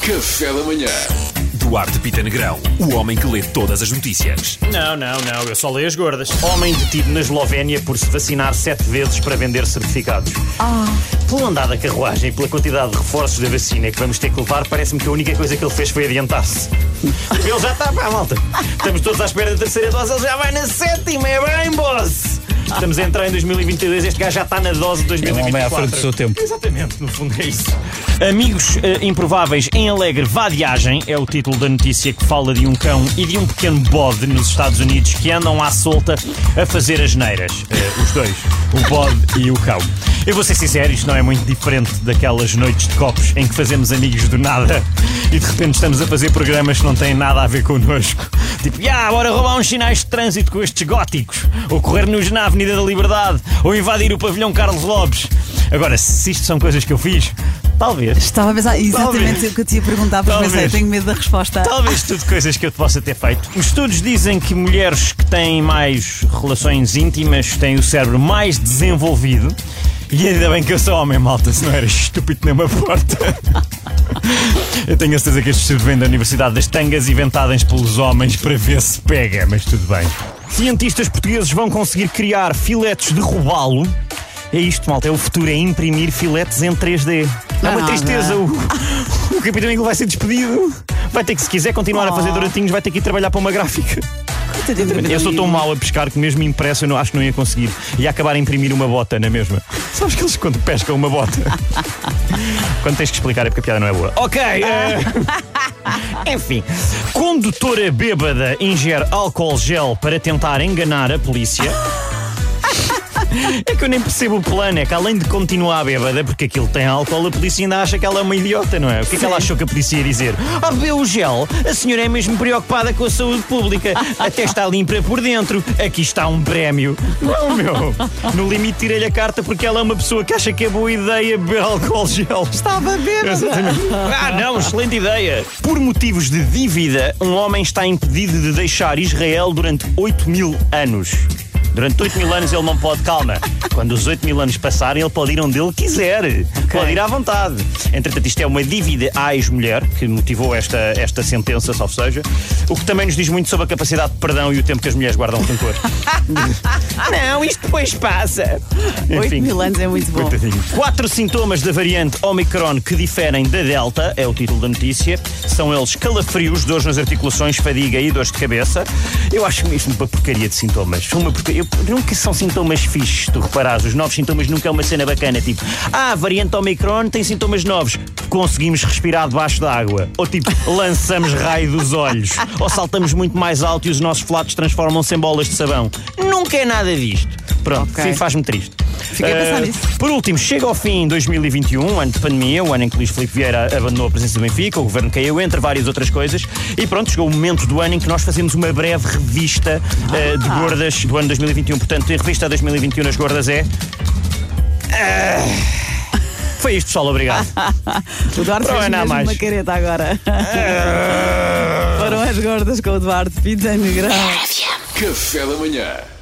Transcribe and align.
Café 0.00 0.52
da 0.52 0.62
manhã. 0.62 0.86
Duarte 1.54 1.98
Pita 1.98 2.22
Negrão, 2.22 2.60
o 2.78 2.94
homem 2.94 3.16
que 3.16 3.26
lê 3.26 3.42
todas 3.42 3.82
as 3.82 3.90
notícias. 3.90 4.58
Não, 4.72 4.96
não, 4.96 5.20
não, 5.20 5.42
eu 5.48 5.56
só 5.56 5.68
leio 5.68 5.88
as 5.88 5.96
gordas. 5.96 6.30
Homem 6.42 6.72
detido 6.74 7.10
na 7.10 7.20
Eslovénia 7.20 7.80
por 7.80 7.98
se 7.98 8.06
vacinar 8.06 8.54
sete 8.54 8.84
vezes 8.84 9.18
para 9.18 9.34
vender 9.36 9.66
certificados. 9.66 10.32
Pelo 11.28 11.46
andar 11.46 11.66
da 11.66 11.76
carruagem 11.76 12.30
e 12.30 12.32
pela 12.32 12.48
quantidade 12.48 12.92
de 12.92 12.98
reforços 12.98 13.40
da 13.40 13.48
vacina 13.48 13.90
que 13.90 13.98
vamos 13.98 14.18
ter 14.18 14.30
que 14.30 14.40
levar, 14.40 14.66
parece-me 14.68 15.00
que 15.00 15.08
a 15.08 15.12
única 15.12 15.34
coisa 15.34 15.56
que 15.56 15.64
ele 15.64 15.74
fez 15.74 15.90
foi 15.90 16.04
adiantar-se. 16.04 16.68
Ele 17.44 17.58
já 17.60 17.72
está, 17.72 17.92
pá, 17.92 18.10
malta. 18.10 18.36
Estamos 18.70 19.00
todos 19.00 19.20
à 19.20 19.26
espera 19.26 19.50
da 19.50 19.58
terceira 19.58 19.90
dose, 19.90 20.12
ele 20.12 20.22
já 20.22 20.36
vai 20.36 20.50
na 20.52 20.66
sétima, 20.66 21.28
é 21.28 21.40
bem, 21.40 21.70
boss! 21.72 22.35
Estamos 22.66 22.98
a 22.98 23.02
entrar 23.02 23.26
em 23.28 23.30
2022, 23.30 24.04
este 24.04 24.18
gajo 24.18 24.34
já 24.34 24.42
está 24.42 24.60
na 24.60 24.72
dose 24.72 25.02
de 25.02 25.08
2024. 25.08 25.48
homem 25.48 25.62
à 25.64 25.70
frente 25.70 25.90
do 25.90 26.00
seu 26.00 26.12
tempo. 26.12 26.40
Exatamente, 26.40 27.00
no 27.00 27.08
fundo 27.08 27.34
é 27.40 27.44
isso. 27.46 27.64
Amigos 28.28 28.78
eh, 28.82 28.98
improváveis 29.02 29.68
em 29.74 29.88
alegre 29.88 30.24
vadiagem 30.24 31.02
é 31.06 31.16
o 31.16 31.24
título 31.24 31.56
da 31.56 31.68
notícia 31.68 32.12
que 32.12 32.24
fala 32.24 32.52
de 32.52 32.66
um 32.66 32.74
cão 32.74 33.04
e 33.16 33.24
de 33.24 33.38
um 33.38 33.46
pequeno 33.46 33.78
bode 33.90 34.26
nos 34.26 34.48
Estados 34.48 34.80
Unidos 34.80 35.14
que 35.14 35.30
andam 35.30 35.62
à 35.62 35.70
solta 35.70 36.14
a 36.60 36.66
fazer 36.66 37.00
as 37.00 37.14
neiras. 37.14 37.64
Eh, 37.70 38.02
os 38.02 38.10
dois, 38.12 38.34
o 38.72 38.88
bode 38.88 39.16
e 39.38 39.50
o 39.50 39.54
cão. 39.54 39.78
Eu 40.26 40.34
vou 40.34 40.42
ser 40.42 40.56
sincero, 40.56 40.92
isto 40.92 41.06
não 41.06 41.14
é 41.14 41.22
muito 41.22 41.44
diferente 41.44 41.94
daquelas 42.02 42.56
noites 42.56 42.88
de 42.88 42.94
copos 42.96 43.32
em 43.36 43.46
que 43.46 43.54
fazemos 43.54 43.92
amigos 43.92 44.28
do 44.28 44.36
nada 44.36 44.82
e 45.30 45.38
de 45.38 45.46
repente 45.46 45.74
estamos 45.74 46.00
a 46.00 46.06
fazer 46.06 46.32
programas 46.32 46.78
que 46.78 46.84
não 46.84 46.96
têm 46.96 47.14
nada 47.14 47.42
a 47.42 47.46
ver 47.46 47.62
connosco. 47.62 48.28
Tipo, 48.60 48.76
ah, 48.90 49.08
bora 49.10 49.30
roubar 49.30 49.56
uns 49.56 49.68
sinais 49.68 49.98
de 49.98 50.06
trânsito 50.06 50.50
com 50.50 50.60
estes 50.64 50.84
góticos, 50.84 51.46
ou 51.70 51.80
correr-nos 51.80 52.28
na 52.32 52.46
Avenida 52.46 52.74
da 52.74 52.82
Liberdade, 52.82 53.40
ou 53.62 53.72
invadir 53.76 54.12
o 54.12 54.18
pavilhão 54.18 54.52
Carlos 54.52 54.82
Lopes. 54.82 55.28
Agora, 55.70 55.96
se 55.96 56.32
isto 56.32 56.44
são 56.44 56.58
coisas 56.58 56.84
que 56.84 56.92
eu 56.92 56.98
fiz, 56.98 57.32
talvez. 57.78 58.18
Estava 58.18 58.50
a 58.50 58.54
pensar 58.54 58.78
exatamente 58.80 59.34
Talvez. 59.34 59.52
o 59.52 59.54
que 59.54 59.60
eu 59.60 59.64
te 59.64 59.74
ia 59.76 59.82
perguntar, 59.82 60.24
porque 60.24 60.32
Talvez. 60.32 60.52
pensei, 60.52 60.68
tenho 60.68 60.86
medo 60.90 61.06
da 61.06 61.12
resposta. 61.12 61.62
Talvez 61.62 62.02
tudo 62.02 62.24
coisas 62.24 62.56
que 62.56 62.66
eu 62.66 62.72
te 62.72 62.76
possa 62.76 63.00
ter 63.00 63.14
feito. 63.14 63.48
Os 63.54 63.66
estudos 63.66 64.02
dizem 64.02 64.40
que 64.40 64.56
mulheres 64.56 65.12
que 65.12 65.24
têm 65.24 65.62
mais 65.62 66.24
relações 66.40 66.96
íntimas 66.96 67.56
têm 67.56 67.76
o 67.76 67.82
cérebro 67.82 68.18
mais 68.18 68.58
desenvolvido. 68.58 69.54
E 70.10 70.28
ainda 70.28 70.48
bem 70.50 70.62
que 70.62 70.72
eu 70.72 70.78
sou 70.78 70.94
homem, 70.94 71.18
malta, 71.18 71.52
se 71.52 71.64
não 71.64 71.72
era 71.72 71.84
estúpido 71.84 72.40
nem 72.44 72.54
uma 72.54 72.68
porta. 72.68 73.16
Eu 74.86 74.96
tenho 74.96 75.16
a 75.16 75.18
certeza 75.18 75.42
que 75.42 75.50
este 75.50 75.62
estudo 75.62 75.82
vem 75.84 75.98
da 75.98 76.06
Universidade 76.06 76.54
das 76.54 76.66
Tangas, 76.68 77.08
inventadas 77.08 77.64
pelos 77.64 77.98
homens 77.98 78.36
para 78.36 78.56
ver 78.56 78.80
se 78.80 79.00
pega, 79.00 79.46
mas 79.46 79.64
tudo 79.64 79.84
bem. 79.88 80.06
Cientistas 80.48 81.08
portugueses 81.08 81.50
vão 81.50 81.68
conseguir 81.68 82.08
criar 82.08 82.54
filetes 82.54 83.12
de 83.12 83.20
robalo. 83.20 83.86
É 84.52 84.58
isto, 84.58 84.88
malta, 84.88 85.08
é 85.08 85.10
o 85.10 85.18
futuro, 85.18 85.50
é 85.50 85.54
imprimir 85.54 86.12
filetes 86.12 86.62
em 86.62 86.70
3D. 86.70 87.28
É 87.62 87.68
uma 87.68 87.86
tristeza, 87.86 88.36
o, 88.36 88.44
o 88.44 89.42
Capitão 89.42 89.68
Eagle 89.68 89.84
vai 89.84 89.94
ser 89.94 90.06
despedido. 90.06 90.72
Vai 91.12 91.24
ter 91.24 91.34
que, 91.34 91.42
se 91.42 91.50
quiser 91.50 91.72
continuar 91.72 92.06
a 92.06 92.12
fazer 92.12 92.30
douratinhos, 92.30 92.70
vai 92.70 92.80
ter 92.80 92.92
que 92.92 92.98
ir 92.98 93.02
trabalhar 93.02 93.30
para 93.30 93.40
uma 93.40 93.50
gráfica. 93.50 94.00
Eu 95.10 95.20
sou 95.20 95.32
tão 95.32 95.46
mau 95.46 95.72
a 95.72 95.76
pescar 95.76 96.10
que 96.10 96.18
mesmo 96.18 96.42
impresso 96.42 96.84
eu 96.84 96.88
não, 96.88 96.96
acho 96.96 97.10
que 97.12 97.16
não 97.16 97.24
ia 97.24 97.32
conseguir. 97.32 97.70
Ia 97.98 98.10
acabar 98.10 98.34
a 98.34 98.38
imprimir 98.38 98.72
uma 98.72 98.86
bota 98.86 99.18
na 99.18 99.30
mesma. 99.30 99.62
Sabes 99.94 100.14
que 100.14 100.22
eles 100.22 100.36
quando 100.36 100.58
pescam 100.60 100.94
uma 100.96 101.08
bota? 101.08 101.40
quando 102.82 102.96
tens 102.96 103.10
que 103.10 103.16
explicar 103.16 103.46
é 103.46 103.50
porque 103.50 103.60
a 103.60 103.62
piada 103.62 103.80
não 103.80 103.86
é 103.86 103.92
boa. 103.92 104.12
Ok. 104.16 104.40
eh, 104.40 104.98
Enfim, 106.34 106.62
condutora 107.12 107.90
bêbada 107.90 108.56
ingere 108.60 109.06
álcool 109.10 109.56
gel 109.56 109.96
para 110.00 110.18
tentar 110.18 110.60
enganar 110.60 111.12
a 111.12 111.18
polícia. 111.18 111.70
É 113.66 113.74
que 113.74 113.84
eu 113.84 113.88
nem 113.88 114.00
percebo 114.00 114.36
o 114.36 114.42
plano, 114.42 114.78
é 114.78 114.86
que 114.86 114.94
além 114.94 115.18
de 115.18 115.26
continuar 115.26 115.84
bêbada, 115.84 116.24
porque 116.24 116.44
aquilo 116.44 116.68
tem 116.68 116.86
álcool, 116.86 117.26
a 117.26 117.30
polícia 117.30 117.64
ainda 117.64 117.82
acha 117.82 117.98
que 117.98 118.06
ela 118.06 118.20
é 118.20 118.22
uma 118.22 118.34
idiota, 118.36 118.78
não 118.78 118.90
é? 118.90 119.02
O 119.02 119.06
que 119.06 119.16
é 119.16 119.18
que 119.18 119.24
ela 119.24 119.36
achou 119.36 119.56
que 119.56 119.64
a 119.64 119.66
polícia 119.66 119.96
ia 119.96 120.04
dizer? 120.04 120.34
Ah, 120.62 120.70
bebeu 120.70 120.98
o 120.98 121.04
gel, 121.04 121.48
a 121.68 121.74
senhora 121.74 122.02
é 122.02 122.08
mesmo 122.08 122.36
preocupada 122.36 122.92
com 122.92 123.04
a 123.04 123.10
saúde 123.10 123.42
pública, 123.42 123.92
até 124.18 124.42
está 124.42 124.66
limpa 124.66 125.00
por 125.02 125.20
dentro, 125.20 125.62
aqui 125.84 126.02
está 126.02 126.26
um 126.28 126.42
prémio. 126.42 126.96
Não, 127.20 127.54
meu, 127.54 127.94
no 128.34 128.48
limite 128.48 128.78
tirei-lhe 128.78 129.04
a 129.04 129.10
carta 129.10 129.42
porque 129.42 129.66
ela 129.66 129.80
é 129.80 129.82
uma 129.82 129.96
pessoa 129.96 130.24
que 130.24 130.32
acha 130.32 130.52
que 130.52 130.64
é 130.64 130.68
boa 130.68 130.90
ideia 130.90 131.36
beber 131.36 131.60
álcool 131.60 132.06
gel. 132.06 132.48
Estava 132.50 132.96
bêbada. 132.96 133.32
Exatamente. 133.32 133.80
Ah, 133.92 134.32
não, 134.32 134.58
excelente 134.58 134.96
ideia. 134.96 135.44
Por 135.62 135.78
motivos 135.78 136.30
de 136.30 136.44
dívida, 136.44 137.14
um 137.20 137.34
homem 137.34 137.62
está 137.62 137.86
impedido 137.86 138.40
de 138.40 138.52
deixar 138.52 138.98
Israel 138.98 139.52
durante 139.52 139.86
8 139.96 140.28
mil 140.30 140.56
anos. 140.72 141.14
Durante 141.76 142.02
8 142.02 142.16
mil 142.16 142.32
anos 142.32 142.54
ele 142.54 142.62
não 142.62 142.74
pode, 142.74 143.02
calma. 143.02 143.38
Quando 143.74 143.92
os 143.92 144.06
8 144.06 144.24
mil 144.24 144.40
anos 144.40 144.56
passarem, 144.56 145.02
ele 145.02 145.10
pode 145.10 145.32
ir 145.32 145.40
onde 145.42 145.60
ele 145.60 145.70
quiser. 145.74 146.22
Pode 146.72 146.90
ir 146.90 146.98
à 146.98 147.06
vontade. 147.06 147.62
Entretanto, 147.92 148.24
isto 148.26 148.40
é 148.40 148.46
uma 148.46 148.64
dívida 148.64 149.10
à 149.14 149.36
ex-mulher 149.36 149.86
que 149.98 150.08
motivou 150.08 150.54
esta, 150.54 150.78
esta 150.96 151.22
sentença, 151.22 151.74
salvo 151.74 151.92
seja. 151.92 152.22
O 152.70 152.74
que 152.74 152.84
também 152.86 153.04
nos 153.04 153.14
diz 153.14 153.28
muito 153.28 153.50
sobre 153.50 153.64
a 153.64 153.66
capacidade 153.66 154.14
de 154.14 154.18
perdão 154.18 154.54
e 154.54 154.58
o 154.58 154.62
tempo 154.62 154.80
que 154.80 154.88
as 154.88 154.94
mulheres 154.94 155.16
guardam 155.16 155.42
rancor. 155.42 155.74
não, 157.12 157.44
isto 157.44 157.60
depois 157.60 157.92
passa. 157.92 158.58
8 159.10 159.42
mil 159.42 159.60
anos 159.60 159.78
é 159.78 159.86
muito 159.86 160.10
bom. 160.10 160.30
Quatro 160.74 161.06
sintomas 161.06 161.60
da 161.60 161.72
variante 161.72 162.16
Omicron 162.22 162.80
que 162.80 162.96
diferem 162.96 163.46
da 163.46 163.62
Delta, 163.62 164.14
é 164.16 164.26
o 164.26 164.32
título 164.32 164.60
da 164.60 164.68
notícia. 164.68 165.20
São 165.46 165.74
eles 165.76 165.94
calafrios, 165.94 166.64
dores 166.64 166.86
nas 166.86 166.96
articulações, 166.96 167.58
fadiga 167.58 168.00
e 168.00 168.10
dores 168.10 168.32
de 168.32 168.38
cabeça. 168.38 168.82
Eu 169.30 169.44
acho 169.44 169.68
mesmo 169.68 169.94
uma 169.94 170.08
porcaria 170.08 170.48
de 170.48 170.54
sintomas. 170.54 171.12
Uma 171.12 171.30
porcaria. 171.30 171.65
Nunca 171.88 172.14
são 172.14 172.32
sintomas 172.32 172.80
fixes, 172.80 173.26
tu 173.32 173.40
reparares. 173.40 173.84
Os 173.84 173.94
novos 173.94 174.14
sintomas 174.14 174.48
nunca 174.48 174.68
é 174.68 174.70
uma 174.70 174.82
cena 174.82 175.06
bacana. 175.06 175.40
Tipo, 175.40 175.62
ah, 175.92 176.12
a 176.12 176.14
variante 176.14 176.54
Omicron 176.56 177.08
tem 177.08 177.22
sintomas 177.22 177.64
novos. 177.64 177.98
Conseguimos 178.28 178.82
respirar 178.82 179.28
debaixo 179.28 179.60
d'água. 179.60 180.08
Ou 180.18 180.26
tipo, 180.26 180.50
lançamos 180.70 181.32
raio 181.32 181.70
dos 181.70 181.92
olhos. 181.92 182.30
Ou 182.58 182.68
saltamos 182.68 183.12
muito 183.14 183.36
mais 183.36 183.62
alto 183.62 183.86
e 183.88 183.90
os 183.90 184.00
nossos 184.00 184.22
flatos 184.24 184.54
transformam-se 184.54 185.14
em 185.14 185.18
bolas 185.18 185.48
de 185.48 185.54
sabão. 185.54 185.90
Nunca 186.18 186.56
é 186.56 186.64
nada 186.64 186.94
disto. 186.96 187.28
Pronto, 187.62 187.90
Ok. 187.92 188.04
sim, 188.04 188.14
faz-me 188.14 188.42
triste. 188.42 188.74
Fiquei 189.16 189.32
a 189.32 189.36
pensar 189.36 189.62
Eh, 189.62 189.66
nisso. 189.66 189.78
Por 189.98 190.10
último, 190.10 190.36
chega 190.38 190.66
ao 190.66 190.74
fim 190.74 191.08
2021, 191.08 191.98
ano 192.00 192.12
de 192.12 192.18
pandemia, 192.18 192.62
o 192.62 192.72
ano 192.74 192.84
em 192.84 192.88
que 192.88 192.96
Luís 192.96 193.10
Filipe 193.10 193.32
Vieira 193.34 193.66
abandonou 193.76 194.08
a 194.08 194.10
presença 194.10 194.34
do 194.34 194.40
Benfica, 194.40 194.78
o 194.78 194.84
governo 194.84 195.10
caiu, 195.10 195.40
entre 195.40 195.58
várias 195.60 195.86
outras 195.88 196.10
coisas. 196.10 196.42
E 196.76 196.86
pronto, 196.86 197.10
chegou 197.10 197.26
o 197.26 197.30
momento 197.30 197.66
do 197.66 197.80
ano 197.80 197.94
em 197.94 197.98
que 197.98 198.08
nós 198.08 198.22
fazemos 198.22 198.54
uma 198.54 198.72
breve 198.72 199.06
revista 199.08 199.80
eh, 200.12 200.36
de 200.36 200.48
gordas 200.48 201.04
do 201.04 201.16
ano 201.16 201.28
2021. 201.28 201.78
Portanto, 201.78 202.12
a 202.12 202.16
revista 202.16 202.48
2021 202.48 203.04
nas 203.04 203.16
gordas 203.16 203.48
é. 203.48 203.64
Ah, 204.92 205.44
Foi 206.58 206.74
isto, 206.74 206.86
pessoal, 206.88 207.06
obrigado. 207.08 207.46
O 208.38 208.44
Duarte 208.44 208.66
Para 208.66 208.78
fez 208.80 208.90
mesmo 208.90 209.08
mais. 209.08 209.28
uma 209.28 209.34
careta 209.36 209.72
agora. 209.72 210.20
Ah. 210.26 211.96
Foram 212.00 212.20
as 212.22 212.38
gordas 212.38 212.80
com 212.80 212.90
o 212.90 213.00
Duarte 213.00 213.40
Pita 213.40 213.74
Negrão. 213.76 214.10
Café 214.94 215.40
da 215.46 215.56
manhã. 215.56 216.15